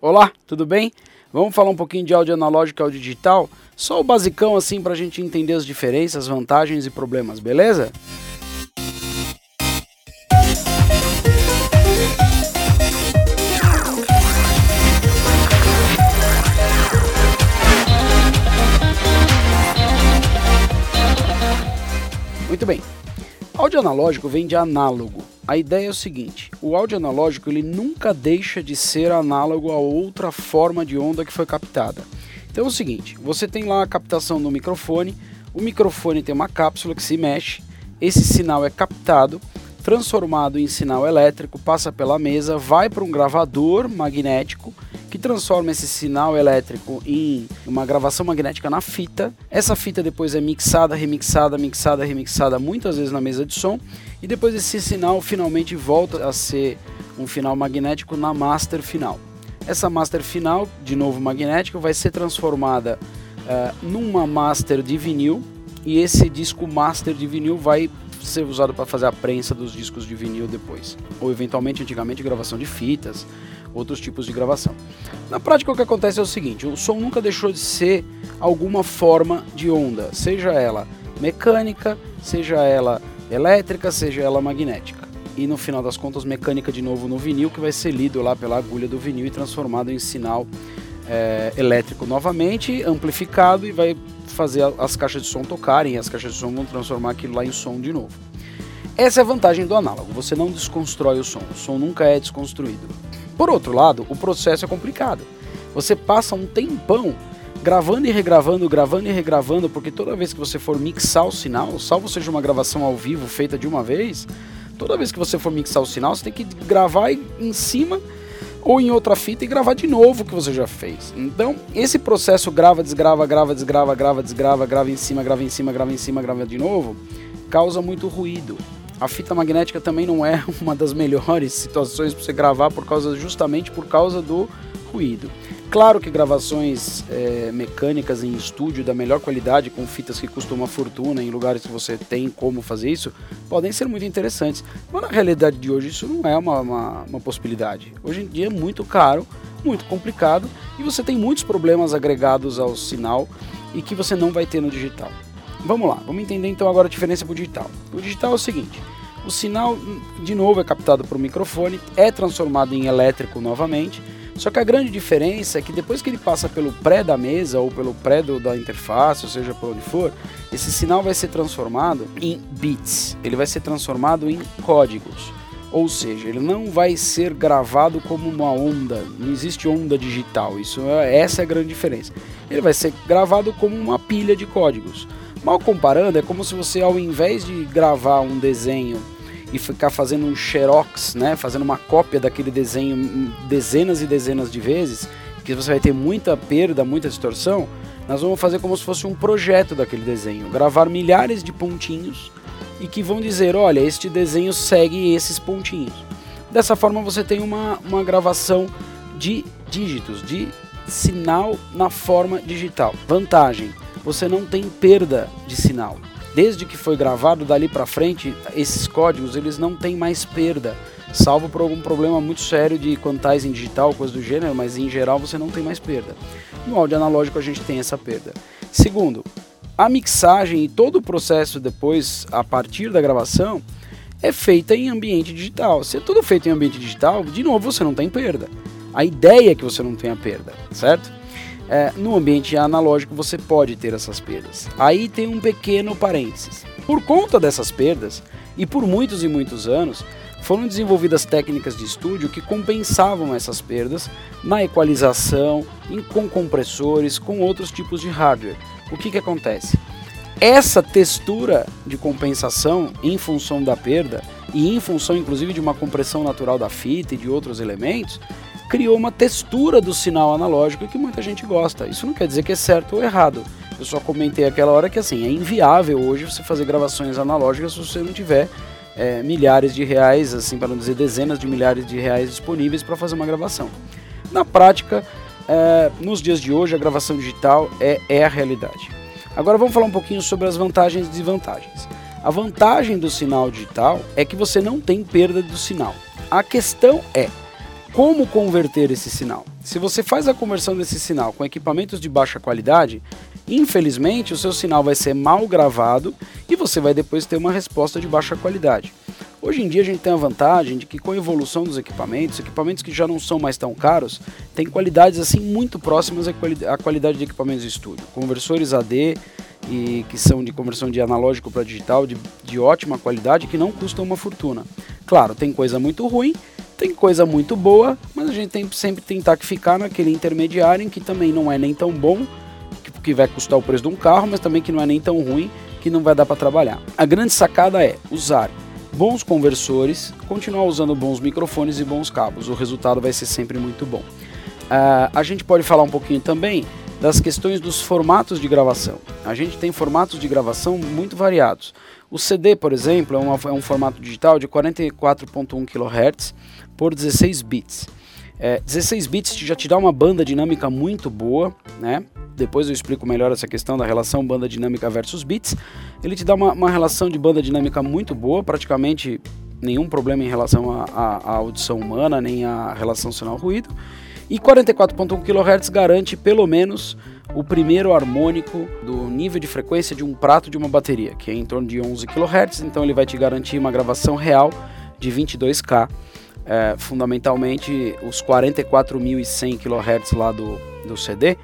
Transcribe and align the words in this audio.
Olá, 0.00 0.30
tudo 0.46 0.64
bem? 0.64 0.92
Vamos 1.32 1.52
falar 1.52 1.70
um 1.70 1.76
pouquinho 1.76 2.06
de 2.06 2.14
áudio 2.14 2.32
analógico 2.32 2.80
e 2.80 2.84
áudio 2.84 3.00
digital? 3.00 3.50
Só 3.74 3.98
o 3.98 4.04
basicão 4.04 4.54
assim 4.54 4.80
para 4.80 4.92
a 4.92 4.96
gente 4.96 5.20
entender 5.20 5.54
as 5.54 5.66
diferenças, 5.66 6.28
vantagens 6.28 6.86
e 6.86 6.90
problemas, 6.90 7.40
beleza? 7.40 7.90
Muito 22.46 22.64
bem. 22.64 22.80
Áudio 23.52 23.80
analógico 23.80 24.28
vem 24.28 24.46
de 24.46 24.54
análogo. 24.54 25.27
A 25.48 25.56
ideia 25.56 25.86
é 25.86 25.90
o 25.90 25.94
seguinte: 25.94 26.50
o 26.60 26.76
áudio 26.76 26.98
analógico 26.98 27.48
ele 27.48 27.62
nunca 27.62 28.12
deixa 28.12 28.62
de 28.62 28.76
ser 28.76 29.10
análogo 29.10 29.72
a 29.72 29.78
outra 29.78 30.30
forma 30.30 30.84
de 30.84 30.98
onda 30.98 31.24
que 31.24 31.32
foi 31.32 31.46
captada. 31.46 32.02
Então 32.50 32.66
é 32.66 32.68
o 32.68 32.70
seguinte: 32.70 33.16
você 33.18 33.48
tem 33.48 33.64
lá 33.64 33.82
a 33.82 33.86
captação 33.86 34.38
no 34.38 34.50
microfone, 34.50 35.16
o 35.54 35.62
microfone 35.62 36.22
tem 36.22 36.34
uma 36.34 36.50
cápsula 36.50 36.94
que 36.94 37.02
se 37.02 37.16
mexe, 37.16 37.62
esse 37.98 38.22
sinal 38.24 38.62
é 38.62 38.68
captado, 38.68 39.40
transformado 39.82 40.58
em 40.58 40.66
sinal 40.66 41.06
elétrico, 41.06 41.58
passa 41.58 41.90
pela 41.90 42.18
mesa, 42.18 42.58
vai 42.58 42.90
para 42.90 43.02
um 43.02 43.10
gravador 43.10 43.88
magnético 43.88 44.74
que 45.10 45.18
transforma 45.18 45.70
esse 45.70 45.88
sinal 45.88 46.36
elétrico 46.36 47.02
em 47.06 47.48
uma 47.66 47.86
gravação 47.86 48.24
magnética 48.26 48.68
na 48.68 48.80
fita. 48.80 49.32
Essa 49.50 49.74
fita 49.74 50.02
depois 50.02 50.34
é 50.34 50.40
mixada, 50.40 50.94
remixada, 50.94 51.56
mixada, 51.56 52.04
remixada 52.04 52.58
muitas 52.58 52.96
vezes 52.96 53.12
na 53.12 53.20
mesa 53.20 53.44
de 53.44 53.54
som 53.54 53.78
e 54.22 54.26
depois 54.26 54.54
esse 54.54 54.80
sinal 54.80 55.20
finalmente 55.20 55.74
volta 55.74 56.26
a 56.28 56.32
ser 56.32 56.78
um 57.18 57.26
final 57.26 57.56
magnético 57.56 58.16
na 58.16 58.34
master 58.34 58.82
final. 58.82 59.18
Essa 59.66 59.90
master 59.90 60.22
final, 60.22 60.68
de 60.84 60.94
novo 60.94 61.20
magnética, 61.20 61.78
vai 61.78 61.92
ser 61.92 62.10
transformada 62.10 62.98
uh, 63.40 63.86
numa 63.86 64.26
master 64.26 64.82
de 64.82 64.96
vinil 64.96 65.42
e 65.84 65.98
esse 65.98 66.28
disco 66.28 66.66
master 66.66 67.14
de 67.14 67.26
vinil 67.26 67.56
vai 67.56 67.90
ser 68.22 68.44
usado 68.44 68.74
para 68.74 68.84
fazer 68.84 69.06
a 69.06 69.12
prensa 69.12 69.54
dos 69.54 69.72
discos 69.72 70.06
de 70.06 70.14
vinil 70.14 70.46
depois, 70.46 70.96
ou 71.20 71.30
eventualmente 71.30 71.82
antigamente 71.82 72.22
gravação 72.22 72.58
de 72.58 72.66
fitas 72.66 73.26
outros 73.78 74.00
tipos 74.00 74.26
de 74.26 74.32
gravação. 74.32 74.74
Na 75.30 75.40
prática, 75.40 75.72
o 75.72 75.76
que 75.76 75.82
acontece 75.82 76.18
é 76.18 76.22
o 76.22 76.26
seguinte: 76.26 76.66
o 76.66 76.76
som 76.76 76.94
nunca 76.94 77.20
deixou 77.20 77.52
de 77.52 77.58
ser 77.58 78.04
alguma 78.38 78.82
forma 78.82 79.44
de 79.54 79.70
onda, 79.70 80.10
seja 80.12 80.52
ela 80.52 80.86
mecânica, 81.20 81.98
seja 82.22 82.56
ela 82.56 83.00
elétrica, 83.30 83.90
seja 83.90 84.22
ela 84.22 84.40
magnética. 84.40 85.08
E 85.36 85.46
no 85.46 85.56
final 85.56 85.82
das 85.82 85.96
contas, 85.96 86.24
mecânica 86.24 86.72
de 86.72 86.82
novo 86.82 87.06
no 87.06 87.16
vinil, 87.16 87.50
que 87.50 87.60
vai 87.60 87.70
ser 87.70 87.92
lido 87.92 88.20
lá 88.22 88.34
pela 88.34 88.56
agulha 88.58 88.88
do 88.88 88.98
vinil 88.98 89.24
e 89.26 89.30
transformado 89.30 89.90
em 89.90 89.98
sinal 89.98 90.46
é, 91.08 91.52
elétrico 91.56 92.06
novamente, 92.06 92.82
amplificado 92.82 93.66
e 93.66 93.72
vai 93.72 93.96
fazer 94.26 94.62
as 94.78 94.94
caixas 94.96 95.22
de 95.22 95.28
som 95.28 95.42
tocarem, 95.42 95.94
e 95.94 95.98
as 95.98 96.08
caixas 96.08 96.34
de 96.34 96.38
som 96.38 96.52
vão 96.52 96.64
transformar 96.64 97.10
aquilo 97.10 97.34
lá 97.34 97.44
em 97.44 97.52
som 97.52 97.80
de 97.80 97.92
novo. 97.92 98.10
Essa 98.96 99.20
é 99.20 99.22
a 99.22 99.24
vantagem 99.24 99.64
do 99.66 99.76
análogo, 99.76 100.12
você 100.12 100.34
não 100.34 100.50
desconstrói 100.50 101.20
o 101.20 101.24
som, 101.24 101.40
o 101.50 101.54
som 101.56 101.78
nunca 101.78 102.04
é 102.04 102.18
desconstruído. 102.18 102.88
Por 103.38 103.48
outro 103.48 103.72
lado, 103.72 104.04
o 104.08 104.16
processo 104.16 104.64
é 104.64 104.68
complicado. 104.68 105.22
Você 105.72 105.94
passa 105.94 106.34
um 106.34 106.44
tempão 106.44 107.14
gravando 107.62 108.08
e 108.08 108.10
regravando, 108.10 108.68
gravando 108.68 109.08
e 109.08 109.12
regravando, 109.12 109.70
porque 109.70 109.92
toda 109.92 110.16
vez 110.16 110.32
que 110.32 110.40
você 110.40 110.58
for 110.58 110.78
mixar 110.78 111.24
o 111.24 111.30
sinal, 111.30 111.78
salvo 111.78 112.08
seja 112.08 112.32
uma 112.32 112.42
gravação 112.42 112.82
ao 112.82 112.96
vivo 112.96 113.28
feita 113.28 113.56
de 113.56 113.66
uma 113.66 113.80
vez, 113.80 114.26
toda 114.76 114.96
vez 114.96 115.12
que 115.12 115.18
você 115.20 115.38
for 115.38 115.52
mixar 115.52 115.80
o 115.80 115.86
sinal, 115.86 116.16
você 116.16 116.24
tem 116.24 116.32
que 116.32 116.44
gravar 116.64 117.12
em 117.12 117.52
cima 117.52 118.00
ou 118.60 118.80
em 118.80 118.90
outra 118.90 119.14
fita 119.14 119.44
e 119.44 119.48
gravar 119.48 119.74
de 119.74 119.86
novo 119.86 120.22
o 120.22 120.26
que 120.26 120.34
você 120.34 120.52
já 120.52 120.66
fez. 120.66 121.14
Então, 121.16 121.54
esse 121.72 121.96
processo 121.96 122.50
grava, 122.50 122.82
desgrava, 122.82 123.24
grava, 123.24 123.54
desgrava, 123.54 123.94
grava, 123.94 124.20
desgrava, 124.20 124.66
grava 124.66 124.90
em 124.90 124.96
cima, 124.96 125.22
grava 125.22 125.44
em 125.44 125.48
cima, 125.48 125.72
grava 125.72 125.92
em 125.92 125.96
cima, 125.96 126.20
grava 126.20 126.44
de 126.44 126.58
novo, 126.58 126.96
causa 127.48 127.80
muito 127.80 128.08
ruído 128.08 128.58
a 129.00 129.06
fita 129.08 129.34
magnética 129.34 129.80
também 129.80 130.06
não 130.06 130.24
é 130.24 130.42
uma 130.60 130.74
das 130.74 130.92
melhores 130.92 131.52
situações 131.52 132.12
para 132.12 132.24
você 132.24 132.32
gravar 132.32 132.70
por 132.70 132.84
causa 132.84 133.16
justamente 133.16 133.70
por 133.70 133.86
causa 133.86 134.20
do 134.20 134.48
ruído. 134.92 135.30
Claro 135.70 136.00
que 136.00 136.10
gravações 136.10 137.04
é, 137.10 137.50
mecânicas 137.52 138.24
em 138.24 138.32
estúdio 138.32 138.82
da 138.82 138.94
melhor 138.94 139.20
qualidade, 139.20 139.68
com 139.68 139.86
fitas 139.86 140.18
que 140.18 140.26
custam 140.26 140.56
uma 140.56 140.66
fortuna, 140.66 141.22
em 141.22 141.30
lugares 141.30 141.60
que 141.62 141.70
você 141.70 141.98
tem 141.98 142.30
como 142.30 142.62
fazer 142.62 142.90
isso, 142.90 143.12
podem 143.50 143.70
ser 143.70 143.86
muito 143.86 144.04
interessantes. 144.04 144.64
Mas 144.90 145.02
na 145.02 145.08
realidade 145.08 145.58
de 145.58 145.70
hoje 145.70 145.88
isso 145.88 146.06
não 146.06 146.28
é 146.28 146.36
uma, 146.36 146.60
uma, 146.60 147.02
uma 147.02 147.20
possibilidade. 147.20 147.92
Hoje 148.02 148.22
em 148.22 148.26
dia 148.26 148.46
é 148.46 148.50
muito 148.50 148.82
caro, 148.82 149.26
muito 149.62 149.84
complicado 149.84 150.48
e 150.78 150.82
você 150.82 151.02
tem 151.02 151.18
muitos 151.18 151.44
problemas 151.44 151.92
agregados 151.92 152.58
ao 152.58 152.74
sinal 152.74 153.28
e 153.74 153.82
que 153.82 153.94
você 153.94 154.16
não 154.16 154.32
vai 154.32 154.46
ter 154.46 154.62
no 154.62 154.70
digital. 154.70 155.10
Vamos 155.60 155.88
lá, 155.88 156.02
vamos 156.06 156.22
entender 156.22 156.48
então 156.48 156.68
agora 156.68 156.86
a 156.86 156.90
diferença 156.90 157.24
para 157.24 157.32
o 157.32 157.34
digital. 157.34 157.70
O 157.92 158.00
digital 158.00 158.32
é 158.32 158.34
o 158.34 158.38
seguinte: 158.38 158.80
o 159.26 159.30
sinal, 159.30 159.76
de 160.22 160.34
novo, 160.34 160.60
é 160.60 160.64
captado 160.64 161.04
por 161.04 161.16
um 161.16 161.20
microfone, 161.20 161.80
é 161.96 162.10
transformado 162.10 162.74
em 162.74 162.86
elétrico 162.86 163.40
novamente. 163.40 164.02
Só 164.36 164.52
que 164.52 164.58
a 164.60 164.64
grande 164.64 164.88
diferença 164.88 165.58
é 165.58 165.62
que 165.62 165.72
depois 165.72 166.00
que 166.00 166.08
ele 166.08 166.16
passa 166.16 166.48
pelo 166.48 166.72
pré 166.72 167.02
da 167.02 167.16
mesa 167.16 167.58
ou 167.58 167.72
pelo 167.72 167.92
pré 167.92 168.22
do, 168.22 168.38
da 168.38 168.56
interface, 168.56 169.24
ou 169.24 169.30
seja, 169.30 169.52
por 169.52 169.70
onde 169.70 169.80
for, 169.80 170.12
esse 170.52 170.70
sinal 170.70 171.02
vai 171.02 171.12
ser 171.12 171.26
transformado 171.26 172.06
em 172.20 172.40
bits. 172.52 173.16
Ele 173.24 173.34
vai 173.34 173.46
ser 173.46 173.60
transformado 173.60 174.30
em 174.30 174.38
códigos. 174.62 175.32
Ou 175.70 175.88
seja, 175.88 176.28
ele 176.28 176.40
não 176.40 176.70
vai 176.70 176.96
ser 176.96 177.34
gravado 177.34 178.00
como 178.00 178.30
uma 178.30 178.50
onda. 178.50 179.04
Não 179.18 179.30
existe 179.32 179.68
onda 179.68 179.98
digital. 179.98 180.58
Isso 180.58 180.80
é, 180.82 181.18
essa 181.18 181.42
é 181.42 181.44
a 181.44 181.46
grande 181.46 181.68
diferença. 181.68 182.12
Ele 182.48 182.60
vai 182.60 182.72
ser 182.72 182.94
gravado 183.06 183.52
como 183.54 183.76
uma 183.76 183.98
pilha 183.98 184.36
de 184.36 184.46
códigos. 184.46 185.06
Mal 185.42 185.58
comparando, 185.58 186.18
é 186.18 186.22
como 186.22 186.44
se 186.44 186.54
você, 186.54 186.80
ao 186.80 186.98
invés 186.98 187.44
de 187.44 187.64
gravar 187.64 188.20
um 188.20 188.38
desenho 188.38 189.00
e 189.52 189.58
ficar 189.58 189.90
fazendo 189.90 190.26
um 190.26 190.36
xerox, 190.36 191.14
né, 191.14 191.36
fazendo 191.36 191.62
uma 191.62 191.78
cópia 191.78 192.20
daquele 192.20 192.50
desenho 192.50 193.32
dezenas 193.48 194.02
e 194.02 194.06
dezenas 194.06 194.50
de 194.50 194.60
vezes, 194.60 195.08
que 195.44 195.54
você 195.54 195.70
vai 195.70 195.80
ter 195.80 195.94
muita 195.94 196.36
perda, 196.36 196.84
muita 196.84 197.08
distorção, 197.08 197.66
nós 198.06 198.20
vamos 198.20 198.38
fazer 198.40 198.58
como 198.58 198.76
se 198.76 198.84
fosse 198.84 199.06
um 199.06 199.14
projeto 199.14 199.74
daquele 199.74 200.02
desenho, 200.02 200.48
gravar 200.50 200.88
milhares 200.88 201.42
de 201.42 201.52
pontinhos 201.52 202.30
e 202.80 202.86
que 202.86 203.02
vão 203.02 203.20
dizer, 203.20 203.56
olha, 203.56 203.80
este 203.80 204.08
desenho 204.08 204.52
segue 204.52 205.14
esses 205.14 205.38
pontinhos. 205.38 205.92
Dessa 206.50 206.74
forma 206.74 207.00
você 207.02 207.22
tem 207.22 207.40
uma, 207.40 207.78
uma 207.84 208.02
gravação 208.02 208.66
de 209.16 209.44
dígitos, 209.70 210.22
de 210.22 210.48
sinal 210.86 211.56
na 211.74 211.90
forma 211.90 212.40
digital. 212.40 212.94
Vantagem, 213.06 213.70
você 214.04 214.28
não 214.28 214.44
tem 214.44 214.64
perda 214.64 215.28
de 215.46 215.56
sinal. 215.56 215.98
Desde 216.34 216.64
que 216.64 216.76
foi 216.76 216.96
gravado 216.96 217.44
dali 217.44 217.68
para 217.68 217.86
frente, 217.86 218.34
esses 218.54 218.86
códigos 218.86 219.34
eles 219.34 219.58
não 219.58 219.74
têm 219.74 219.96
mais 219.96 220.24
perda, 220.24 220.76
salvo 221.12 221.48
por 221.48 221.60
algum 221.60 221.80
problema 221.80 222.20
muito 222.20 222.40
sério 222.40 222.78
de 222.78 222.96
quantais 222.96 223.44
em 223.44 223.50
digital, 223.50 223.94
coisa 223.94 224.12
do 224.12 224.22
gênero, 224.22 224.54
mas 224.54 224.76
em 224.76 224.88
geral 224.88 225.18
você 225.18 225.36
não 225.36 225.50
tem 225.50 225.62
mais 225.62 225.78
perda. 225.78 226.14
No 226.66 226.76
áudio 226.76 226.96
analógico 226.96 227.38
a 227.38 227.42
gente 227.42 227.60
tem 227.62 227.78
essa 227.78 227.98
perda. 227.98 228.32
Segundo, 228.70 229.24
a 229.76 229.88
mixagem 229.88 230.64
e 230.64 230.68
todo 230.68 230.96
o 230.96 231.02
processo 231.02 231.58
depois, 231.58 232.26
a 232.30 232.44
partir 232.44 232.90
da 232.90 233.00
gravação, 233.00 233.62
é 234.22 234.32
feita 234.32 234.74
em 234.74 234.88
ambiente 234.88 235.32
digital. 235.32 235.82
Se 235.82 235.96
é 235.96 236.00
tudo 236.00 236.22
feito 236.22 236.48
em 236.48 236.52
ambiente 236.52 236.78
digital, 236.78 237.24
de 237.24 237.42
novo 237.42 237.72
você 237.72 237.82
não 237.82 237.94
tem 237.94 238.08
perda. 238.08 238.48
A 238.92 239.04
ideia 239.04 239.52
é 239.52 239.54
que 239.54 239.64
você 239.64 239.82
não 239.82 239.94
tenha 239.94 240.16
perda, 240.16 240.52
certo? 240.72 241.17
É, 241.68 241.92
no 241.96 242.16
ambiente 242.16 242.56
analógico 242.56 243.14
você 243.14 243.36
pode 243.36 243.76
ter 243.76 243.92
essas 243.92 244.20
perdas. 244.20 244.68
Aí 244.78 245.08
tem 245.08 245.26
um 245.26 245.40
pequeno 245.40 245.94
parênteses. 245.94 246.64
Por 246.86 247.02
conta 247.02 247.38
dessas 247.38 247.70
perdas, 247.70 248.22
e 248.56 248.66
por 248.66 248.86
muitos 248.86 249.22
e 249.22 249.28
muitos 249.28 249.68
anos, 249.68 250.04
foram 250.42 250.66
desenvolvidas 250.66 251.24
técnicas 251.24 251.76
de 251.76 251.84
estúdio 251.84 252.28
que 252.28 252.40
compensavam 252.40 253.34
essas 253.34 253.60
perdas 253.60 254.10
na 254.42 254.64
equalização, 254.64 255.64
com 256.12 256.28
compressores, 256.28 257.18
com 257.18 257.40
outros 257.40 257.70
tipos 257.70 258.00
de 258.00 258.08
hardware. 258.08 258.56
O 258.90 258.96
que, 258.96 259.10
que 259.10 259.18
acontece? 259.18 259.78
Essa 260.40 260.82
textura 260.82 261.66
de 261.86 261.96
compensação 261.96 262.92
em 263.02 263.18
função 263.18 263.62
da 263.62 263.76
perda 263.76 264.22
e 264.54 264.74
em 264.74 264.80
função 264.80 265.16
inclusive 265.16 265.52
de 265.52 265.60
uma 265.60 265.74
compressão 265.74 266.22
natural 266.22 266.58
da 266.58 266.68
fita 266.68 267.14
e 267.14 267.18
de 267.18 267.28
outros 267.28 267.60
elementos, 267.60 268.20
criou 268.68 268.96
uma 268.96 269.10
textura 269.10 269.80
do 269.80 269.94
sinal 269.94 270.34
analógico 270.34 270.86
que 270.86 270.98
muita 270.98 271.22
gente 271.22 271.46
gosta. 271.46 271.86
Isso 271.86 272.06
não 272.06 272.12
quer 272.12 272.26
dizer 272.26 272.42
que 272.42 272.52
é 272.52 272.56
certo 272.56 272.96
ou 272.96 273.02
errado. 273.02 273.42
Eu 273.78 273.84
só 273.84 273.98
comentei 274.00 274.44
aquela 274.44 274.72
hora 274.72 274.90
que 274.90 274.98
assim 274.98 275.24
é 275.24 275.30
inviável 275.30 276.00
hoje 276.00 276.24
você 276.24 276.42
fazer 276.42 276.64
gravações 276.64 277.16
analógicas 277.16 277.72
se 277.72 277.78
você 277.78 278.00
não 278.00 278.12
tiver 278.12 278.48
é, 278.96 279.22
milhares 279.22 279.74
de 279.74 279.84
reais, 279.84 280.34
assim 280.34 280.58
para 280.58 280.68
não 280.68 280.76
dizer 280.76 280.94
dezenas 280.94 281.38
de 281.38 281.46
milhares 281.46 281.86
de 281.86 281.98
reais 281.98 282.28
disponíveis 282.28 282.82
para 282.82 282.96
fazer 282.96 283.14
uma 283.14 283.24
gravação. 283.24 283.70
Na 284.32 284.44
prática, 284.44 285.04
é, 285.48 285.90
nos 286.00 286.20
dias 286.20 286.40
de 286.40 286.52
hoje, 286.52 286.74
a 286.74 286.78
gravação 286.78 287.16
digital 287.16 287.70
é, 287.80 288.00
é 288.08 288.24
a 288.24 288.28
realidade. 288.28 288.90
Agora 289.36 289.56
vamos 289.56 289.72
falar 289.72 289.86
um 289.86 289.90
pouquinho 289.90 290.20
sobre 290.20 290.48
as 290.48 290.56
vantagens 290.56 291.06
e 291.06 291.10
desvantagens. 291.10 291.88
A 292.22 292.30
vantagem 292.30 292.98
do 292.98 293.08
sinal 293.08 293.50
digital 293.50 294.00
é 294.16 294.24
que 294.24 294.34
você 294.34 294.60
não 294.60 294.80
tem 294.80 295.04
perda 295.04 295.40
do 295.40 295.56
sinal. 295.56 295.94
A 296.28 296.42
questão 296.42 297.00
é 297.14 297.28
como 297.98 298.28
converter 298.28 298.92
esse 298.92 299.10
sinal. 299.10 299.44
Se 299.64 299.76
você 299.76 300.04
faz 300.04 300.28
a 300.28 300.32
conversão 300.32 300.76
desse 300.76 301.00
sinal 301.00 301.32
com 301.32 301.44
equipamentos 301.44 301.98
de 301.98 302.08
baixa 302.08 302.38
qualidade, 302.38 303.02
infelizmente 303.48 304.32
o 304.32 304.36
seu 304.36 304.52
sinal 304.52 304.84
vai 304.84 304.94
ser 304.94 305.14
mal 305.14 305.48
gravado 305.48 306.14
e 306.48 306.54
você 306.54 306.78
vai 306.78 306.94
depois 306.94 307.26
ter 307.26 307.36
uma 307.36 307.50
resposta 307.50 308.00
de 308.00 308.06
baixa 308.06 308.36
qualidade. 308.36 308.94
Hoje 309.42 309.62
em 309.62 309.68
dia 309.68 309.82
a 309.82 309.84
gente 309.84 309.98
tem 309.98 310.12
a 310.12 310.16
vantagem 310.16 310.78
de 310.78 310.86
que 310.86 310.96
com 310.96 311.10
a 311.10 311.16
evolução 311.16 311.64
dos 311.64 311.76
equipamentos, 311.76 312.38
equipamentos 312.38 312.84
que 312.84 312.92
já 312.92 313.08
não 313.08 313.18
são 313.18 313.40
mais 313.40 313.56
tão 313.56 313.74
caros, 313.74 314.20
têm 314.54 314.66
qualidades 314.66 315.18
assim 315.18 315.40
muito 315.40 315.76
próximas 315.76 316.28
à, 316.28 316.32
quali 316.32 316.64
à 316.64 316.78
qualidade 316.78 317.18
de 317.18 317.24
equipamentos 317.24 317.62
de 317.62 317.68
estúdio. 317.68 318.06
Conversores 318.14 318.72
AD 318.72 319.16
e 319.68 320.04
que 320.08 320.16
são 320.16 320.44
de 320.44 320.52
conversão 320.52 320.88
de 320.88 321.00
analógico 321.00 321.50
para 321.50 321.64
digital 321.64 322.06
de, 322.06 322.16
de 322.44 322.60
ótima 322.60 322.96
qualidade 322.96 323.48
que 323.48 323.58
não 323.58 323.72
custam 323.72 324.04
uma 324.04 324.16
fortuna. 324.16 324.64
Claro, 325.04 325.34
tem 325.34 325.52
coisa 325.52 325.80
muito 325.80 326.06
ruim, 326.06 326.32
tem 326.78 326.94
coisa 326.94 327.26
muito 327.26 327.56
boa, 327.56 327.98
mas 328.14 328.30
a 328.30 328.32
gente 328.32 328.50
tem 328.50 328.70
sempre 328.70 329.02
tentar 329.02 329.36
que 329.36 329.44
ficar 329.44 329.78
naquele 329.80 330.12
intermediário 330.12 330.84
em 330.84 330.88
que 330.88 331.00
também 331.00 331.32
não 331.32 331.50
é 331.50 331.58
nem 331.58 331.74
tão 331.74 331.90
bom, 331.90 332.24
que, 332.84 332.92
que 332.92 333.12
vai 333.12 333.26
custar 333.26 333.58
o 333.58 333.62
preço 333.62 333.82
de 333.82 333.88
um 333.88 333.96
carro, 333.96 334.28
mas 334.28 334.38
também 334.38 334.62
que 334.62 334.70
não 334.70 334.80
é 334.80 334.86
nem 334.86 335.00
tão 335.00 335.20
ruim, 335.20 335.50
que 335.80 335.90
não 335.90 336.02
vai 336.02 336.14
dar 336.14 336.24
para 336.24 336.36
trabalhar. 336.36 336.80
A 336.96 337.04
grande 337.04 337.32
sacada 337.32 337.84
é 337.84 337.96
usar 338.12 338.48
bons 338.92 339.24
conversores, 339.24 340.14
continuar 340.28 340.64
usando 340.64 340.94
bons 340.94 341.18
microfones 341.18 341.80
e 341.80 341.84
bons 341.84 342.10
cabos. 342.10 342.48
O 342.48 342.54
resultado 342.54 343.00
vai 343.00 343.12
ser 343.12 343.26
sempre 343.26 343.58
muito 343.58 343.84
bom. 343.84 344.02
Uh, 344.68 345.10
a 345.12 345.22
gente 345.24 345.42
pode 345.42 345.64
falar 345.64 345.82
um 345.82 345.90
pouquinho 345.90 346.20
também 346.20 346.64
das 347.00 347.20
questões 347.20 347.60
dos 347.60 347.80
formatos 347.80 348.40
de 348.40 348.46
gravação. 348.46 348.98
A 349.24 349.34
gente 349.34 349.56
tem 349.56 349.72
formatos 349.72 350.18
de 350.18 350.28
gravação 350.28 350.78
muito 350.78 351.16
variados. 351.16 351.74
O 352.10 352.18
CD, 352.18 352.56
por 352.56 352.72
exemplo, 352.72 353.16
é, 353.16 353.20
uma, 353.20 353.38
é 353.44 353.52
um 353.52 353.60
formato 353.60 354.00
digital 354.00 354.38
de 354.38 354.48
44.1 354.48 355.66
kHz 355.66 356.34
por 356.76 356.94
16 356.94 357.42
bits. 357.42 357.86
É, 358.38 358.60
16 358.60 359.06
bits 359.06 359.36
já 359.36 359.54
te 359.54 359.68
dá 359.68 359.76
uma 359.76 359.92
banda 359.92 360.24
dinâmica 360.24 360.70
muito 360.70 361.10
boa, 361.10 361.54
né? 361.80 362.04
depois 362.38 362.68
eu 362.68 362.72
explico 362.72 363.04
melhor 363.04 363.32
essa 363.32 363.46
questão 363.46 363.76
da 363.76 363.84
relação 363.84 364.24
banda 364.24 364.48
dinâmica 364.48 364.88
versus 364.88 365.22
bits. 365.22 365.56
Ele 366.02 366.14
te 366.14 366.24
dá 366.24 366.34
uma, 366.34 366.52
uma 366.52 366.70
relação 366.70 367.10
de 367.10 367.18
banda 367.18 367.42
dinâmica 367.42 367.82
muito 367.82 368.14
boa, 368.14 368.42
praticamente 368.42 369.20
nenhum 369.60 369.88
problema 369.88 370.22
em 370.22 370.28
relação 370.28 370.70
à 370.70 371.34
audição 371.34 371.78
humana, 371.78 372.20
nem 372.20 372.44
a 372.44 372.72
relação 372.72 373.10
sinal-ruído. 373.10 373.68
E 374.28 374.38
44.1 374.38 375.22
kHz 375.22 375.68
garante 375.68 376.16
pelo 376.16 376.46
menos 376.46 376.96
o 377.34 377.42
primeiro 377.42 377.92
harmônico 377.92 378.68
do 378.84 379.04
nível 379.08 379.40
de 379.40 379.46
frequência 379.46 379.94
de 379.94 380.04
um 380.04 380.14
prato 380.14 380.50
de 380.50 380.56
uma 380.56 380.68
bateria, 380.68 381.14
que 381.14 381.30
é 381.30 381.34
em 381.34 381.44
torno 381.44 381.66
de 381.66 381.80
11 381.80 382.06
kHz, 382.06 382.60
então 382.60 382.82
ele 382.84 382.94
vai 382.94 383.06
te 383.06 383.16
garantir 383.16 383.58
uma 383.58 383.70
gravação 383.70 384.16
real 384.16 384.50
de 384.98 385.10
22K. 385.10 385.88
É, 386.50 386.74
fundamentalmente 386.78 387.94
os 388.02 388.22
44.100 388.22 389.58
kHz 389.58 390.12
lá 390.12 390.32
do, 390.32 390.58
do 390.86 390.96
CD 390.96 391.36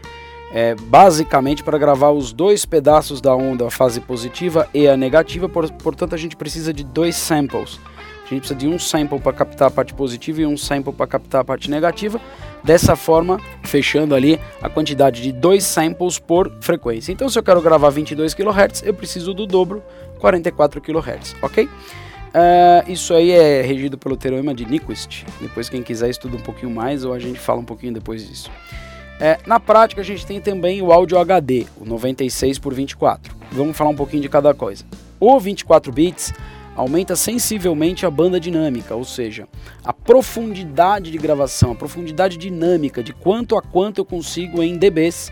é, 0.54 0.76
basicamente 0.76 1.64
para 1.64 1.76
gravar 1.76 2.12
os 2.12 2.32
dois 2.32 2.64
pedaços 2.64 3.20
da 3.20 3.34
onda, 3.34 3.66
a 3.66 3.70
fase 3.72 4.00
positiva 4.00 4.69
e 4.72 4.86
a 4.86 4.96
negativa, 4.96 5.48
por, 5.48 5.69
portanto 5.72 6.14
a 6.14 6.16
gente 6.16 6.36
precisa 6.36 6.72
de 6.72 6.84
dois 6.84 7.16
samples. 7.16 7.81
A 8.25 8.29
gente 8.29 8.41
precisa 8.41 8.59
de 8.59 8.67
um 8.67 8.79
sample 8.79 9.21
para 9.21 9.32
captar 9.32 9.69
a 9.69 9.71
parte 9.71 9.93
positiva 9.93 10.41
e 10.41 10.47
um 10.47 10.56
sample 10.56 10.93
para 10.93 11.06
captar 11.06 11.43
a 11.43 11.44
parte 11.44 11.71
negativa. 11.71 12.19
Dessa 12.62 12.97
forma, 12.97 13.38
fechando 13.62 14.15
ali 14.15 14.41
a 14.62 14.69
quantidade 14.71 15.21
de 15.21 15.31
dois 15.31 15.65
samples 15.65 16.19
por 16.19 16.50
frequência. 16.62 17.12
Então, 17.12 17.29
se 17.29 17.38
eu 17.38 17.43
quero 17.43 17.61
gravar 17.61 17.91
22 17.91 18.32
kHz, 18.32 18.82
eu 18.85 18.94
preciso 18.94 19.35
do 19.35 19.47
dobro, 19.47 19.82
44 20.19 20.81
kHz, 20.81 21.37
ok? 21.43 21.69
Uh, 22.35 22.91
isso 22.91 23.15
aí 23.15 23.31
é 23.31 23.61
regido 23.61 23.99
pelo 23.99 24.17
teorema 24.17 24.55
de 24.55 24.65
Nyquist. 24.65 25.25
Depois, 25.41 25.69
quem 25.69 25.82
quiser, 25.82 26.09
estuda 26.09 26.37
um 26.37 26.41
pouquinho 26.41 26.73
mais 26.73 27.05
ou 27.05 27.12
a 27.12 27.19
gente 27.19 27.38
fala 27.38 27.61
um 27.61 27.65
pouquinho 27.65 27.93
depois 27.93 28.27
disso. 28.27 28.50
É, 29.20 29.38
na 29.47 29.61
prática, 29.61 30.00
a 30.00 30.05
gente 30.05 30.27
tem 30.27 30.41
também 30.41 30.82
o 30.82 30.91
áudio 30.91 31.19
HD, 31.19 31.67
o 31.81 31.85
96 31.85 32.59
por 32.59 32.75
24. 32.75 33.37
Vamos 33.53 33.77
falar 33.77 33.91
um 33.91 33.94
pouquinho 33.94 34.23
de 34.23 34.29
cada 34.29 34.53
coisa. 34.53 34.85
O 35.20 35.38
24 35.38 35.93
bits 35.93 36.32
aumenta 36.76 37.17
sensivelmente 37.17 38.05
a 38.05 38.11
banda 38.11 38.41
dinâmica, 38.41 38.94
ou 38.94 39.05
seja, 39.05 39.47
a 39.85 39.93
profundidade 39.93 41.11
de 41.11 41.19
gravação, 41.19 41.73
a 41.73 41.75
profundidade 41.75 42.37
dinâmica 42.37 43.03
de 43.03 43.12
quanto 43.12 43.56
a 43.56 43.62
quanto 43.62 43.99
eu 43.99 44.05
consigo 44.05 44.62
em 44.62 44.76
dBs 44.76 45.31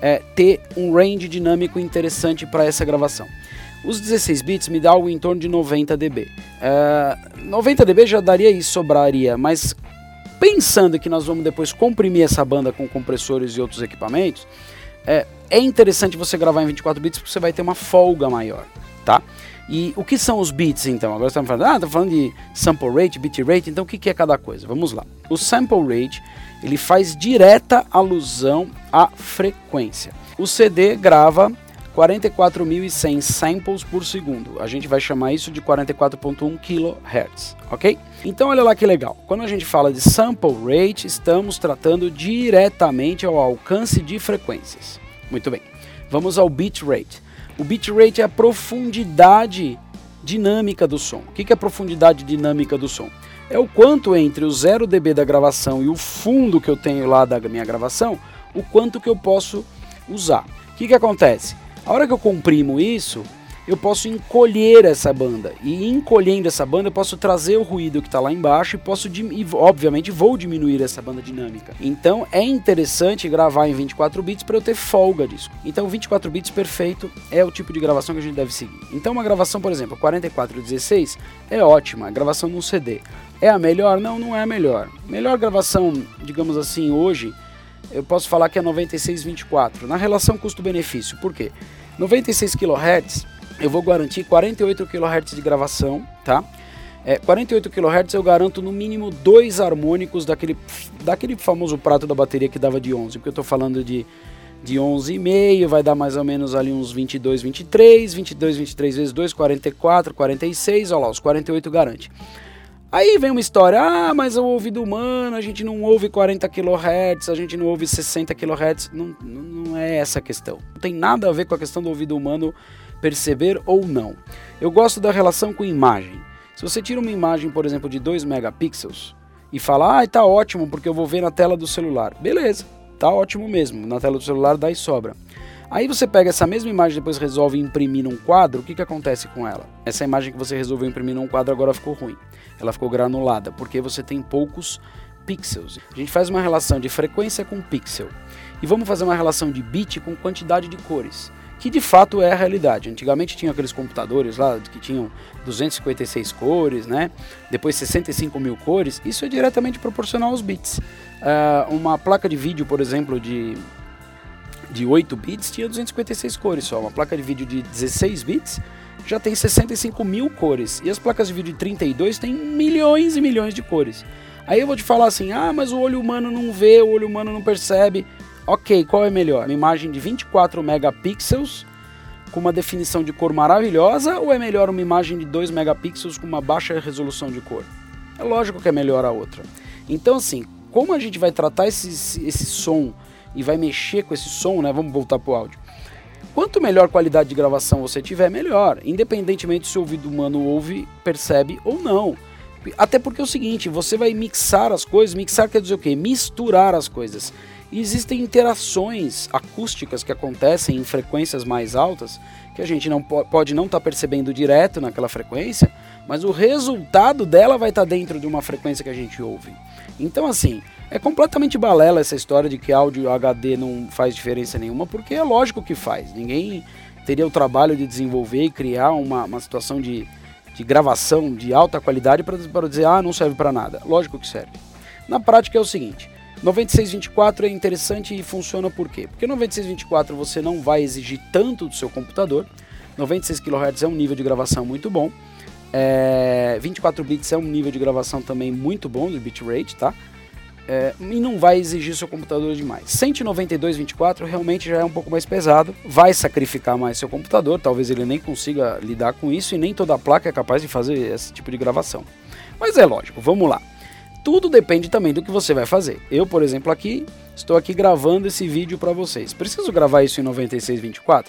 é, 0.00 0.18
ter 0.34 0.60
um 0.76 0.92
range 0.92 1.28
dinâmico 1.28 1.78
interessante 1.78 2.46
para 2.46 2.64
essa 2.64 2.84
gravação. 2.84 3.26
Os 3.84 4.00
16 4.00 4.42
bits 4.42 4.68
me 4.68 4.80
dá 4.80 4.90
algo 4.90 5.10
em 5.10 5.18
torno 5.18 5.40
de 5.40 5.48
90 5.48 5.96
dB. 5.96 6.28
É, 6.60 7.18
90 7.42 7.84
dB 7.84 8.06
já 8.06 8.20
daria 8.20 8.50
e 8.50 8.62
sobraria, 8.62 9.36
mas 9.36 9.74
pensando 10.40 10.98
que 10.98 11.08
nós 11.08 11.26
vamos 11.26 11.44
depois 11.44 11.72
comprimir 11.72 12.22
essa 12.22 12.44
banda 12.44 12.72
com 12.72 12.88
compressores 12.88 13.52
e 13.52 13.60
outros 13.60 13.82
equipamentos, 13.82 14.46
é, 15.06 15.26
é 15.50 15.58
interessante 15.58 16.16
você 16.16 16.36
gravar 16.38 16.62
em 16.62 16.66
24 16.66 17.02
bits 17.02 17.18
porque 17.18 17.30
você 17.30 17.40
vai 17.40 17.52
ter 17.52 17.62
uma 17.62 17.74
folga 17.74 18.30
maior, 18.30 18.64
tá? 19.04 19.22
E 19.68 19.92
o 19.96 20.04
que 20.04 20.18
são 20.18 20.38
os 20.38 20.50
bits 20.50 20.86
então? 20.86 21.14
Agora 21.14 21.28
estamos 21.28 21.48
falando, 21.48 21.64
ah, 21.64 21.80
tá 21.80 21.86
falando 21.86 22.10
de 22.10 22.32
sample 22.54 22.88
rate, 22.90 23.18
bit 23.18 23.42
rate, 23.42 23.70
então 23.70 23.84
o 23.84 23.86
que, 23.86 23.98
que 23.98 24.10
é 24.10 24.14
cada 24.14 24.36
coisa? 24.36 24.66
Vamos 24.66 24.92
lá. 24.92 25.04
O 25.30 25.36
sample 25.36 25.80
rate, 25.80 26.22
ele 26.62 26.76
faz 26.76 27.16
direta 27.16 27.86
alusão 27.90 28.68
à 28.92 29.08
frequência. 29.08 30.12
O 30.36 30.46
CD 30.46 30.96
grava 30.96 31.50
44.100 31.96 33.20
samples 33.20 33.84
por 33.84 34.04
segundo. 34.04 34.60
A 34.60 34.66
gente 34.66 34.88
vai 34.88 35.00
chamar 35.00 35.32
isso 35.32 35.50
de 35.50 35.62
44.1 35.62 36.58
kHz, 36.58 37.56
ok? 37.70 37.96
Então 38.24 38.48
olha 38.48 38.62
lá 38.62 38.74
que 38.74 38.84
legal. 38.84 39.16
Quando 39.26 39.44
a 39.44 39.46
gente 39.46 39.64
fala 39.64 39.92
de 39.92 40.00
sample 40.00 40.56
rate, 40.64 41.06
estamos 41.06 41.56
tratando 41.56 42.10
diretamente 42.10 43.24
ao 43.24 43.38
alcance 43.38 44.02
de 44.02 44.18
frequências. 44.18 45.00
Muito 45.30 45.50
bem. 45.50 45.62
Vamos 46.10 46.36
ao 46.36 46.50
bit 46.50 46.84
rate. 46.84 47.23
O 47.56 47.62
bit 47.62 47.92
rate 47.92 48.20
é 48.20 48.24
a 48.24 48.28
profundidade 48.28 49.78
dinâmica 50.24 50.88
do 50.88 50.98
som. 50.98 51.18
O 51.28 51.32
que 51.32 51.52
é 51.52 51.54
a 51.54 51.56
profundidade 51.56 52.24
dinâmica 52.24 52.76
do 52.76 52.88
som? 52.88 53.08
É 53.48 53.56
o 53.58 53.68
quanto 53.68 54.16
entre 54.16 54.44
o 54.44 54.50
0 54.50 54.88
dB 54.88 55.14
da 55.14 55.24
gravação 55.24 55.80
e 55.80 55.88
o 55.88 55.94
fundo 55.94 56.60
que 56.60 56.68
eu 56.68 56.76
tenho 56.76 57.06
lá 57.06 57.24
da 57.24 57.38
minha 57.40 57.64
gravação, 57.64 58.18
o 58.54 58.62
quanto 58.62 59.00
que 59.00 59.08
eu 59.08 59.14
posso 59.14 59.64
usar. 60.08 60.44
O 60.72 60.76
que, 60.76 60.88
que 60.88 60.94
acontece? 60.94 61.54
A 61.86 61.92
hora 61.92 62.06
que 62.06 62.12
eu 62.12 62.18
comprimo 62.18 62.80
isso, 62.80 63.22
eu 63.66 63.76
posso 63.76 64.08
encolher 64.08 64.84
essa 64.84 65.12
banda. 65.12 65.54
E 65.62 65.88
encolhendo 65.88 66.48
essa 66.48 66.66
banda, 66.66 66.88
eu 66.88 66.92
posso 66.92 67.16
trazer 67.16 67.56
o 67.56 67.62
ruído 67.62 68.02
que 68.02 68.08
está 68.08 68.20
lá 68.20 68.32
embaixo 68.32 68.76
e 68.76 68.78
posso, 68.78 69.08
e, 69.08 69.46
obviamente, 69.54 70.10
vou 70.10 70.36
diminuir 70.36 70.82
essa 70.82 71.00
banda 71.00 71.22
dinâmica. 71.22 71.74
Então 71.80 72.26
é 72.30 72.42
interessante 72.42 73.28
gravar 73.28 73.66
em 73.66 73.74
24 73.74 74.22
bits 74.22 74.42
para 74.42 74.56
eu 74.56 74.62
ter 74.62 74.74
folga 74.74 75.26
disso. 75.26 75.50
Então 75.64 75.88
24 75.88 76.30
bits 76.30 76.50
perfeito 76.50 77.10
é 77.30 77.44
o 77.44 77.50
tipo 77.50 77.72
de 77.72 77.80
gravação 77.80 78.14
que 78.14 78.20
a 78.20 78.24
gente 78.24 78.34
deve 78.34 78.52
seguir. 78.52 78.78
Então 78.92 79.12
uma 79.12 79.22
gravação, 79.22 79.60
por 79.60 79.72
exemplo, 79.72 79.96
44 79.96 80.60
16 80.60 81.18
é 81.50 81.62
ótima, 81.62 82.10
gravação 82.10 82.48
num 82.48 82.62
CD. 82.62 83.00
É 83.40 83.48
a 83.48 83.58
melhor? 83.58 84.00
Não, 84.00 84.18
não 84.18 84.36
é 84.36 84.42
a 84.42 84.46
melhor. 84.46 84.88
Melhor 85.08 85.36
gravação, 85.38 85.92
digamos 86.22 86.56
assim, 86.56 86.90
hoje 86.90 87.32
eu 87.90 88.02
posso 88.02 88.28
falar 88.28 88.48
que 88.48 88.58
é 88.58 88.62
9624 88.62 89.86
na 89.86 89.96
relação 89.96 90.36
custo-benefício. 90.36 91.18
Por 91.18 91.32
quê? 91.32 91.52
96 91.98 92.54
kHz 92.56 93.26
eu 93.60 93.70
vou 93.70 93.82
garantir 93.82 94.24
48 94.24 94.86
kHz 94.86 95.34
de 95.34 95.40
gravação, 95.40 96.06
tá? 96.24 96.44
É, 97.04 97.18
48 97.18 97.68
kHz 97.68 98.14
eu 98.14 98.22
garanto 98.22 98.62
no 98.62 98.72
mínimo 98.72 99.10
dois 99.10 99.60
harmônicos 99.60 100.24
daquele, 100.24 100.56
daquele 101.02 101.36
famoso 101.36 101.76
prato 101.76 102.06
da 102.06 102.14
bateria 102.14 102.48
que 102.48 102.58
dava 102.58 102.80
de 102.80 102.94
11, 102.94 103.18
porque 103.18 103.28
eu 103.28 103.32
estou 103.32 103.44
falando 103.44 103.84
de, 103.84 104.06
de 104.62 104.76
11,5, 104.76 105.66
vai 105.66 105.82
dar 105.82 105.94
mais 105.94 106.16
ou 106.16 106.24
menos 106.24 106.54
ali 106.54 106.72
uns 106.72 106.92
22, 106.92 107.42
23, 107.42 108.14
22, 108.14 108.56
23 108.56 108.96
vezes 108.96 109.12
2, 109.12 109.32
44, 109.34 110.14
46, 110.14 110.92
olha 110.92 111.00
lá, 111.00 111.10
os 111.10 111.20
48 111.20 111.70
garante. 111.70 112.10
Aí 112.90 113.18
vem 113.18 113.32
uma 113.32 113.40
história, 113.40 113.82
ah, 113.82 114.14
mas 114.14 114.36
o 114.36 114.44
ouvido 114.44 114.80
humano, 114.80 115.34
a 115.34 115.40
gente 115.40 115.64
não 115.64 115.82
ouve 115.82 116.08
40 116.08 116.48
kHz, 116.48 117.28
a 117.28 117.34
gente 117.34 117.56
não 117.56 117.66
ouve 117.66 117.88
60 117.88 118.32
kHz. 118.36 118.90
Não, 118.92 119.16
não 119.20 119.76
é 119.76 119.96
essa 119.96 120.20
a 120.20 120.22
questão. 120.22 120.58
Não 120.72 120.80
tem 120.80 120.94
nada 120.94 121.28
a 121.28 121.32
ver 121.32 121.44
com 121.44 121.56
a 121.56 121.58
questão 121.58 121.82
do 121.82 121.88
ouvido 121.88 122.16
humano 122.16 122.54
perceber 123.04 123.60
ou 123.66 123.86
não. 123.86 124.16
Eu 124.58 124.70
gosto 124.70 124.98
da 124.98 125.10
relação 125.10 125.52
com 125.52 125.62
imagem. 125.62 126.18
Se 126.56 126.62
você 126.62 126.80
tira 126.80 126.98
uma 126.98 127.10
imagem, 127.10 127.50
por 127.50 127.66
exemplo, 127.66 127.86
de 127.86 127.98
2 127.98 128.24
megapixels 128.24 129.14
e 129.52 129.58
fala, 129.58 130.00
ah, 130.00 130.06
tá 130.06 130.24
ótimo 130.24 130.66
porque 130.66 130.88
eu 130.88 130.94
vou 130.94 131.06
ver 131.06 131.20
na 131.20 131.30
tela 131.30 131.54
do 131.54 131.66
celular. 131.66 132.14
Beleza, 132.18 132.64
tá 132.98 133.10
ótimo 133.10 133.46
mesmo, 133.46 133.86
na 133.86 134.00
tela 134.00 134.16
do 134.16 134.24
celular 134.24 134.56
dá 134.56 134.70
e 134.70 134.74
sobra. 134.74 135.14
Aí 135.70 135.86
você 135.86 136.06
pega 136.06 136.30
essa 136.30 136.46
mesma 136.46 136.70
imagem 136.70 136.96
e 136.96 137.00
depois 137.00 137.18
resolve 137.18 137.58
imprimir 137.58 138.04
num 138.04 138.16
quadro, 138.16 138.62
o 138.62 138.64
que, 138.64 138.74
que 138.74 138.80
acontece 138.80 139.28
com 139.28 139.46
ela? 139.46 139.66
Essa 139.84 140.04
imagem 140.04 140.32
que 140.32 140.38
você 140.38 140.56
resolveu 140.56 140.88
imprimir 140.88 141.14
num 141.14 141.28
quadro 141.28 141.52
agora 141.52 141.74
ficou 141.74 141.92
ruim. 141.92 142.16
Ela 142.58 142.72
ficou 142.72 142.88
granulada, 142.88 143.52
porque 143.52 143.82
você 143.82 144.02
tem 144.02 144.22
poucos 144.22 144.80
pixels. 145.26 145.78
A 145.92 145.94
gente 145.94 146.10
faz 146.10 146.30
uma 146.30 146.40
relação 146.40 146.80
de 146.80 146.88
frequência 146.88 147.44
com 147.44 147.60
pixel. 147.60 148.08
E 148.62 148.66
vamos 148.66 148.88
fazer 148.88 149.04
uma 149.04 149.14
relação 149.14 149.50
de 149.50 149.62
bit 149.62 150.00
com 150.00 150.16
quantidade 150.16 150.68
de 150.68 150.78
cores. 150.78 151.30
Que 151.64 151.70
de 151.70 151.80
fato 151.80 152.20
é 152.20 152.30
a 152.30 152.34
realidade. 152.34 152.90
Antigamente 152.90 153.38
tinha 153.38 153.50
aqueles 153.50 153.72
computadores 153.72 154.36
lá 154.36 154.60
que 154.70 154.78
tinham 154.78 155.10
256 155.46 156.30
cores, 156.32 156.86
né? 156.86 157.10
Depois 157.50 157.74
65 157.74 158.38
mil 158.38 158.54
cores. 158.54 159.00
Isso 159.02 159.24
é 159.24 159.28
diretamente 159.28 159.78
proporcional 159.78 160.28
aos 160.28 160.42
bits. 160.42 160.76
Uh, 160.76 161.74
uma 161.74 161.96
placa 161.96 162.28
de 162.28 162.36
vídeo, 162.36 162.66
por 162.66 162.82
exemplo, 162.82 163.18
de, 163.18 163.56
de 164.70 164.84
8 164.84 165.16
bits 165.16 165.50
tinha 165.50 165.66
256 165.66 166.36
cores 166.36 166.64
só. 166.64 166.78
Uma 166.78 166.90
placa 166.90 167.16
de 167.16 167.22
vídeo 167.22 167.46
de 167.46 167.62
16 167.62 168.22
bits 168.24 168.60
já 169.06 169.18
tem 169.18 169.34
65 169.34 170.04
mil 170.04 170.28
cores. 170.28 170.82
E 170.84 170.90
as 170.90 170.98
placas 170.98 171.28
de 171.28 171.32
vídeo 171.32 171.54
de 171.54 171.58
32 171.58 172.18
têm 172.18 172.34
milhões 172.34 173.16
e 173.16 173.22
milhões 173.22 173.54
de 173.54 173.62
cores. 173.62 174.04
Aí 174.46 174.60
eu 174.60 174.66
vou 174.66 174.76
te 174.76 174.82
falar 174.82 175.06
assim: 175.06 175.32
ah, 175.32 175.50
mas 175.50 175.72
o 175.72 175.78
olho 175.78 175.98
humano 175.98 176.30
não 176.30 176.52
vê, 176.52 176.82
o 176.82 176.88
olho 176.88 177.06
humano 177.06 177.32
não 177.32 177.40
percebe. 177.40 178.06
Ok, 178.46 178.84
qual 178.84 179.06
é 179.06 179.10
melhor? 179.10 179.46
Uma 179.46 179.54
imagem 179.54 179.90
de 179.90 179.98
24 179.98 180.62
megapixels 180.62 181.64
com 182.30 182.40
uma 182.40 182.52
definição 182.52 183.02
de 183.02 183.10
cor 183.10 183.32
maravilhosa 183.32 184.18
ou 184.18 184.30
é 184.30 184.38
melhor 184.38 184.68
uma 184.68 184.82
imagem 184.82 185.16
de 185.16 185.24
2 185.24 185.50
megapixels 185.50 186.18
com 186.18 186.26
uma 186.26 186.42
baixa 186.42 186.78
resolução 186.78 187.30
de 187.30 187.40
cor? 187.40 187.64
É 188.18 188.22
lógico 188.22 188.60
que 188.60 188.68
é 188.68 188.72
melhor 188.72 189.02
a 189.06 189.10
outra. 189.10 189.42
Então, 189.88 190.16
assim, 190.16 190.44
como 190.70 190.92
a 190.92 190.98
gente 190.98 191.18
vai 191.18 191.32
tratar 191.32 191.66
esse, 191.66 191.88
esse 192.26 192.44
som 192.44 192.92
e 193.34 193.42
vai 193.42 193.56
mexer 193.56 194.02
com 194.02 194.12
esse 194.12 194.28
som, 194.28 194.60
né? 194.60 194.70
Vamos 194.74 194.92
voltar 194.92 195.18
para 195.18 195.30
o 195.32 195.34
áudio. 195.34 195.58
Quanto 196.34 196.60
melhor 196.60 196.88
qualidade 196.88 197.30
de 197.30 197.34
gravação 197.34 197.80
você 197.80 198.02
tiver, 198.02 198.28
melhor, 198.28 198.78
independentemente 198.84 199.66
se 199.66 199.78
o 199.78 199.80
ouvido 199.80 200.06
humano 200.06 200.44
ouve, 200.44 200.86
percebe 201.02 201.58
ou 201.64 201.80
não. 201.80 202.14
Até 202.76 202.98
porque 202.98 203.22
é 203.22 203.24
o 203.24 203.26
seguinte, 203.26 203.70
você 203.70 203.96
vai 203.96 204.12
mixar 204.12 204.70
as 204.70 204.84
coisas, 204.84 205.14
mixar 205.14 205.48
quer 205.48 205.62
dizer 205.62 205.74
o 205.74 205.78
quê? 205.78 205.96
Misturar 205.96 206.74
as 206.74 206.88
coisas. 206.88 207.32
Existem 207.76 208.20
interações 208.20 209.28
acústicas 209.32 210.04
que 210.04 210.12
acontecem 210.12 210.76
em 210.76 210.84
frequências 210.84 211.42
mais 211.42 211.74
altas 211.74 212.20
que 212.54 212.62
a 212.62 212.66
gente 212.66 212.88
não 212.88 213.02
pode 213.02 213.52
não 213.52 213.64
estar 213.64 213.80
tá 213.80 213.82
percebendo 213.82 214.32
direto 214.32 214.80
naquela 214.80 215.08
frequência, 215.08 215.72
mas 216.06 216.22
o 216.22 216.30
resultado 216.30 217.26
dela 217.26 217.58
vai 217.58 217.70
estar 217.70 217.82
tá 217.82 217.88
dentro 217.88 218.20
de 218.20 218.28
uma 218.28 218.40
frequência 218.40 218.84
que 218.84 218.90
a 218.90 218.94
gente 218.94 219.20
ouve. 219.20 219.52
Então 219.98 220.26
assim, 220.26 220.62
é 220.88 221.00
completamente 221.00 221.58
balela 221.58 222.00
essa 222.00 222.14
história 222.14 222.48
de 222.48 222.58
que 222.58 222.72
áudio 222.72 223.10
HD 223.10 223.56
não 223.56 223.88
faz 223.90 224.14
diferença 224.14 224.56
nenhuma, 224.56 224.86
porque 224.86 225.12
é 225.12 225.22
lógico 225.24 225.60
que 225.60 225.74
faz. 225.74 226.14
Ninguém 226.14 226.64
teria 227.04 227.26
o 227.26 227.30
trabalho 227.30 227.76
de 227.76 227.88
desenvolver 227.88 228.44
e 228.44 228.50
criar 228.50 228.92
uma, 228.92 229.24
uma 229.24 229.40
situação 229.40 229.80
de, 229.80 230.06
de 230.54 230.62
gravação 230.62 231.34
de 231.34 231.52
alta 231.52 231.80
qualidade 231.80 232.22
para 232.22 232.68
dizer, 232.68 232.86
ah, 232.86 233.02
não 233.02 233.12
serve 233.12 233.34
para 233.34 233.50
nada. 233.50 233.82
Lógico 233.84 234.16
que 234.16 234.28
serve. 234.28 234.52
Na 235.08 235.18
prática 235.18 235.58
é 235.58 235.60
o 235.60 235.64
seguinte, 235.64 236.08
9624 236.44 237.46
é 237.46 237.48
interessante 237.48 238.14
e 238.14 238.22
funciona 238.22 238.68
por 238.68 238.86
quê? 238.86 239.08
Porque 239.08 239.26
9624 239.26 240.14
você 240.14 240.42
não 240.42 240.60
vai 240.60 240.82
exigir 240.82 241.18
tanto 241.32 241.68
do 241.68 241.74
seu 241.74 241.88
computador, 241.88 242.46
96 242.98 243.40
kHz 243.40 243.82
é 243.82 243.88
um 243.88 243.94
nível 243.94 244.14
de 244.14 244.22
gravação 244.22 244.66
muito 244.66 244.90
bom, 244.90 245.10
é, 245.72 246.58
24 246.60 247.02
bits 247.02 247.32
é 247.32 247.38
um 247.38 247.42
nível 247.42 247.72
de 247.72 247.78
gravação 247.78 248.20
também 248.20 248.52
muito 248.52 248.90
bom 248.90 249.10
de 249.10 249.18
bitrate, 249.18 249.74
tá? 249.74 249.94
É, 250.68 250.94
e 251.00 251.18
não 251.18 251.38
vai 251.38 251.58
exigir 251.58 251.96
seu 251.96 252.06
computador 252.06 252.54
demais. 252.54 252.84
192.24 252.84 254.26
realmente 254.26 254.68
já 254.68 254.76
é 254.80 254.84
um 254.84 254.90
pouco 254.90 255.10
mais 255.10 255.24
pesado, 255.24 255.74
vai 255.86 256.12
sacrificar 256.12 256.76
mais 256.76 256.98
seu 256.98 257.08
computador, 257.08 257.58
talvez 257.58 257.88
ele 257.88 258.04
nem 258.04 258.18
consiga 258.18 258.78
lidar 258.82 259.14
com 259.14 259.32
isso 259.32 259.54
e 259.54 259.58
nem 259.58 259.72
toda 259.72 259.98
placa 259.98 260.28
é 260.28 260.32
capaz 260.32 260.60
de 260.60 260.68
fazer 260.68 260.94
esse 260.94 261.32
tipo 261.32 261.50
de 261.50 261.56
gravação. 261.56 262.04
Mas 262.60 262.76
é 262.76 262.84
lógico, 262.84 263.20
vamos 263.20 263.48
lá. 263.48 263.62
Tudo 264.24 264.48
depende 264.48 264.88
também 264.88 265.12
do 265.12 265.22
que 265.22 265.30
você 265.30 265.52
vai 265.52 265.66
fazer. 265.66 266.00
Eu, 266.10 266.26
por 266.26 266.42
exemplo, 266.42 266.72
aqui 266.72 267.04
estou 267.36 267.58
aqui 267.58 267.74
gravando 267.74 268.26
esse 268.26 268.48
vídeo 268.48 268.78
para 268.78 268.90
vocês. 268.90 269.34
Preciso 269.34 269.70
gravar 269.70 270.02
isso 270.02 270.18
em 270.18 270.24
96.24? 270.24 271.26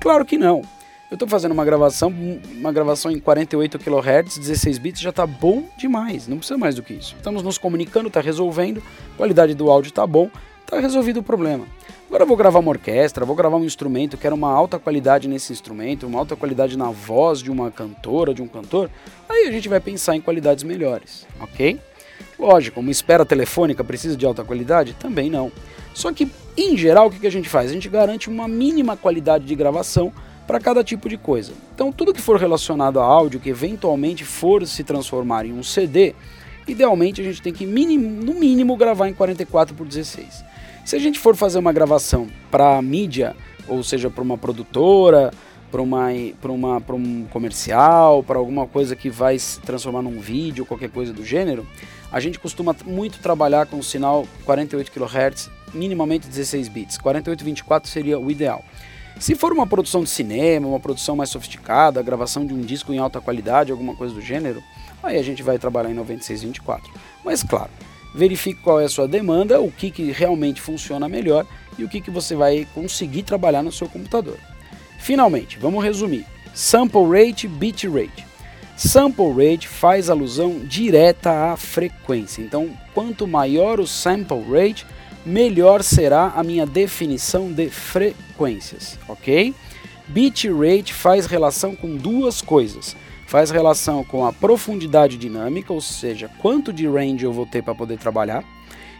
Claro 0.00 0.24
que 0.24 0.36
não. 0.36 0.62
Eu 1.08 1.14
estou 1.14 1.28
fazendo 1.28 1.52
uma 1.52 1.64
gravação, 1.64 2.12
uma 2.52 2.72
gravação 2.72 3.12
em 3.12 3.20
48 3.20 3.78
kHz, 3.78 4.38
16 4.38 4.78
bits, 4.78 5.00
já 5.00 5.10
está 5.10 5.26
bom 5.26 5.68
demais, 5.76 6.26
não 6.26 6.38
precisa 6.38 6.58
mais 6.58 6.74
do 6.74 6.82
que 6.82 6.94
isso. 6.94 7.14
Estamos 7.14 7.42
nos 7.42 7.58
comunicando, 7.58 8.08
está 8.08 8.20
resolvendo, 8.20 8.82
qualidade 9.16 9.54
do 9.54 9.70
áudio 9.70 9.90
está 9.90 10.06
bom, 10.06 10.30
está 10.64 10.80
resolvido 10.80 11.20
o 11.20 11.22
problema. 11.22 11.66
Agora 12.08 12.24
eu 12.24 12.26
vou 12.26 12.36
gravar 12.36 12.60
uma 12.60 12.70
orquestra, 12.70 13.26
vou 13.26 13.36
gravar 13.36 13.58
um 13.58 13.64
instrumento, 13.64 14.16
quero 14.16 14.34
uma 14.34 14.50
alta 14.50 14.78
qualidade 14.78 15.28
nesse 15.28 15.52
instrumento, 15.52 16.06
uma 16.06 16.18
alta 16.18 16.34
qualidade 16.34 16.78
na 16.78 16.90
voz 16.90 17.40
de 17.40 17.50
uma 17.50 17.70
cantora, 17.70 18.32
de 18.32 18.42
um 18.42 18.48
cantor, 18.48 18.90
aí 19.28 19.46
a 19.46 19.52
gente 19.52 19.68
vai 19.68 19.80
pensar 19.80 20.16
em 20.16 20.20
qualidades 20.20 20.64
melhores, 20.64 21.26
ok? 21.38 21.78
Lógico, 22.38 22.80
uma 22.80 22.90
espera 22.90 23.24
telefônica 23.24 23.84
precisa 23.84 24.16
de 24.16 24.26
alta 24.26 24.44
qualidade? 24.44 24.94
Também 24.94 25.30
não. 25.30 25.52
Só 25.94 26.12
que, 26.12 26.30
em 26.56 26.76
geral, 26.76 27.08
o 27.08 27.10
que 27.10 27.26
a 27.26 27.30
gente 27.30 27.48
faz? 27.48 27.70
A 27.70 27.74
gente 27.74 27.88
garante 27.88 28.28
uma 28.28 28.48
mínima 28.48 28.96
qualidade 28.96 29.44
de 29.44 29.54
gravação 29.54 30.12
para 30.46 30.58
cada 30.58 30.82
tipo 30.82 31.08
de 31.08 31.16
coisa. 31.16 31.52
Então, 31.74 31.92
tudo 31.92 32.12
que 32.12 32.20
for 32.20 32.38
relacionado 32.38 32.98
a 33.00 33.04
áudio, 33.04 33.40
que 33.40 33.50
eventualmente 33.50 34.24
for 34.24 34.66
se 34.66 34.82
transformar 34.82 35.46
em 35.46 35.52
um 35.52 35.62
CD, 35.62 36.14
idealmente 36.66 37.20
a 37.20 37.24
gente 37.24 37.40
tem 37.40 37.52
que, 37.52 37.66
mínimo, 37.66 38.22
no 38.22 38.34
mínimo, 38.34 38.76
gravar 38.76 39.08
em 39.08 39.14
44 39.14 39.74
por 39.74 39.86
16. 39.86 40.44
Se 40.84 40.96
a 40.96 40.98
gente 40.98 41.18
for 41.18 41.36
fazer 41.36 41.58
uma 41.58 41.72
gravação 41.72 42.28
para 42.50 42.80
mídia, 42.82 43.36
ou 43.68 43.82
seja, 43.82 44.10
para 44.10 44.22
uma 44.22 44.36
produtora, 44.36 45.32
para 45.70 45.80
uma, 45.80 46.08
uma, 46.44 46.82
um 46.90 47.24
comercial, 47.30 48.22
para 48.22 48.38
alguma 48.38 48.66
coisa 48.66 48.94
que 48.94 49.08
vai 49.08 49.38
se 49.38 49.60
transformar 49.60 50.02
num 50.02 50.20
vídeo, 50.20 50.66
qualquer 50.66 50.90
coisa 50.90 51.12
do 51.12 51.24
gênero, 51.24 51.66
a 52.12 52.20
gente 52.20 52.38
costuma 52.38 52.76
muito 52.84 53.18
trabalhar 53.20 53.66
com 53.66 53.78
o 53.78 53.82
sinal 53.82 54.28
48 54.44 54.92
kHz, 54.92 55.50
minimamente 55.72 56.28
16 56.28 56.68
bits. 56.68 56.98
48 56.98 57.42
24 57.42 57.90
seria 57.90 58.18
o 58.18 58.30
ideal. 58.30 58.62
Se 59.18 59.34
for 59.34 59.52
uma 59.52 59.66
produção 59.66 60.02
de 60.02 60.10
cinema, 60.10 60.68
uma 60.68 60.80
produção 60.80 61.16
mais 61.16 61.30
sofisticada, 61.30 62.00
a 62.00 62.02
gravação 62.02 62.44
de 62.44 62.52
um 62.52 62.60
disco 62.60 62.92
em 62.92 62.98
alta 62.98 63.20
qualidade, 63.20 63.72
alguma 63.72 63.94
coisa 63.94 64.14
do 64.14 64.20
gênero, 64.20 64.62
aí 65.02 65.18
a 65.18 65.22
gente 65.22 65.42
vai 65.42 65.58
trabalhar 65.58 65.90
em 65.90 65.94
9624. 65.94 66.92
Mas 67.24 67.42
claro, 67.42 67.70
verifique 68.14 68.60
qual 68.60 68.80
é 68.80 68.84
a 68.84 68.88
sua 68.90 69.08
demanda, 69.08 69.60
o 69.60 69.70
que, 69.70 69.90
que 69.90 70.10
realmente 70.12 70.60
funciona 70.60 71.08
melhor 71.08 71.46
e 71.78 71.84
o 71.84 71.88
que, 71.88 72.00
que 72.00 72.10
você 72.10 72.34
vai 72.34 72.66
conseguir 72.74 73.22
trabalhar 73.22 73.62
no 73.62 73.72
seu 73.72 73.88
computador. 73.88 74.38
Finalmente, 74.98 75.58
vamos 75.58 75.82
resumir. 75.82 76.26
Sample 76.54 77.04
rate, 77.04 77.48
bit 77.48 77.88
rate. 77.88 78.31
Sample 78.76 79.32
rate 79.32 79.68
faz 79.68 80.08
alusão 80.08 80.60
direta 80.60 81.52
à 81.52 81.56
frequência. 81.56 82.42
Então, 82.42 82.70
quanto 82.94 83.26
maior 83.26 83.78
o 83.78 83.86
sample 83.86 84.42
rate, 84.50 84.86
melhor 85.24 85.82
será 85.82 86.32
a 86.34 86.42
minha 86.42 86.66
definição 86.66 87.52
de 87.52 87.68
frequências, 87.68 88.98
ok? 89.08 89.54
Bitrate 90.08 90.92
faz 90.92 91.26
relação 91.26 91.76
com 91.76 91.96
duas 91.96 92.42
coisas. 92.42 92.96
Faz 93.26 93.50
relação 93.50 94.04
com 94.04 94.26
a 94.26 94.32
profundidade 94.32 95.16
dinâmica, 95.16 95.72
ou 95.72 95.80
seja, 95.80 96.28
quanto 96.40 96.72
de 96.72 96.86
range 96.86 97.24
eu 97.24 97.32
vou 97.32 97.46
ter 97.46 97.62
para 97.62 97.74
poder 97.74 97.98
trabalhar, 97.98 98.44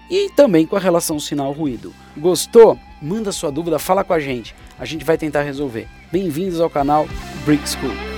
e 0.08 0.30
também 0.30 0.66
com 0.66 0.76
a 0.76 0.80
relação 0.80 1.20
sinal-ruído. 1.20 1.92
Gostou? 2.16 2.78
Manda 3.00 3.32
sua 3.32 3.50
dúvida, 3.50 3.78
fala 3.78 4.04
com 4.04 4.12
a 4.12 4.20
gente. 4.20 4.54
A 4.78 4.84
gente 4.84 5.04
vai 5.04 5.18
tentar 5.18 5.42
resolver. 5.42 5.86
Bem-vindos 6.10 6.60
ao 6.60 6.70
canal 6.70 7.06
Brick 7.44 7.68
School. 7.68 8.11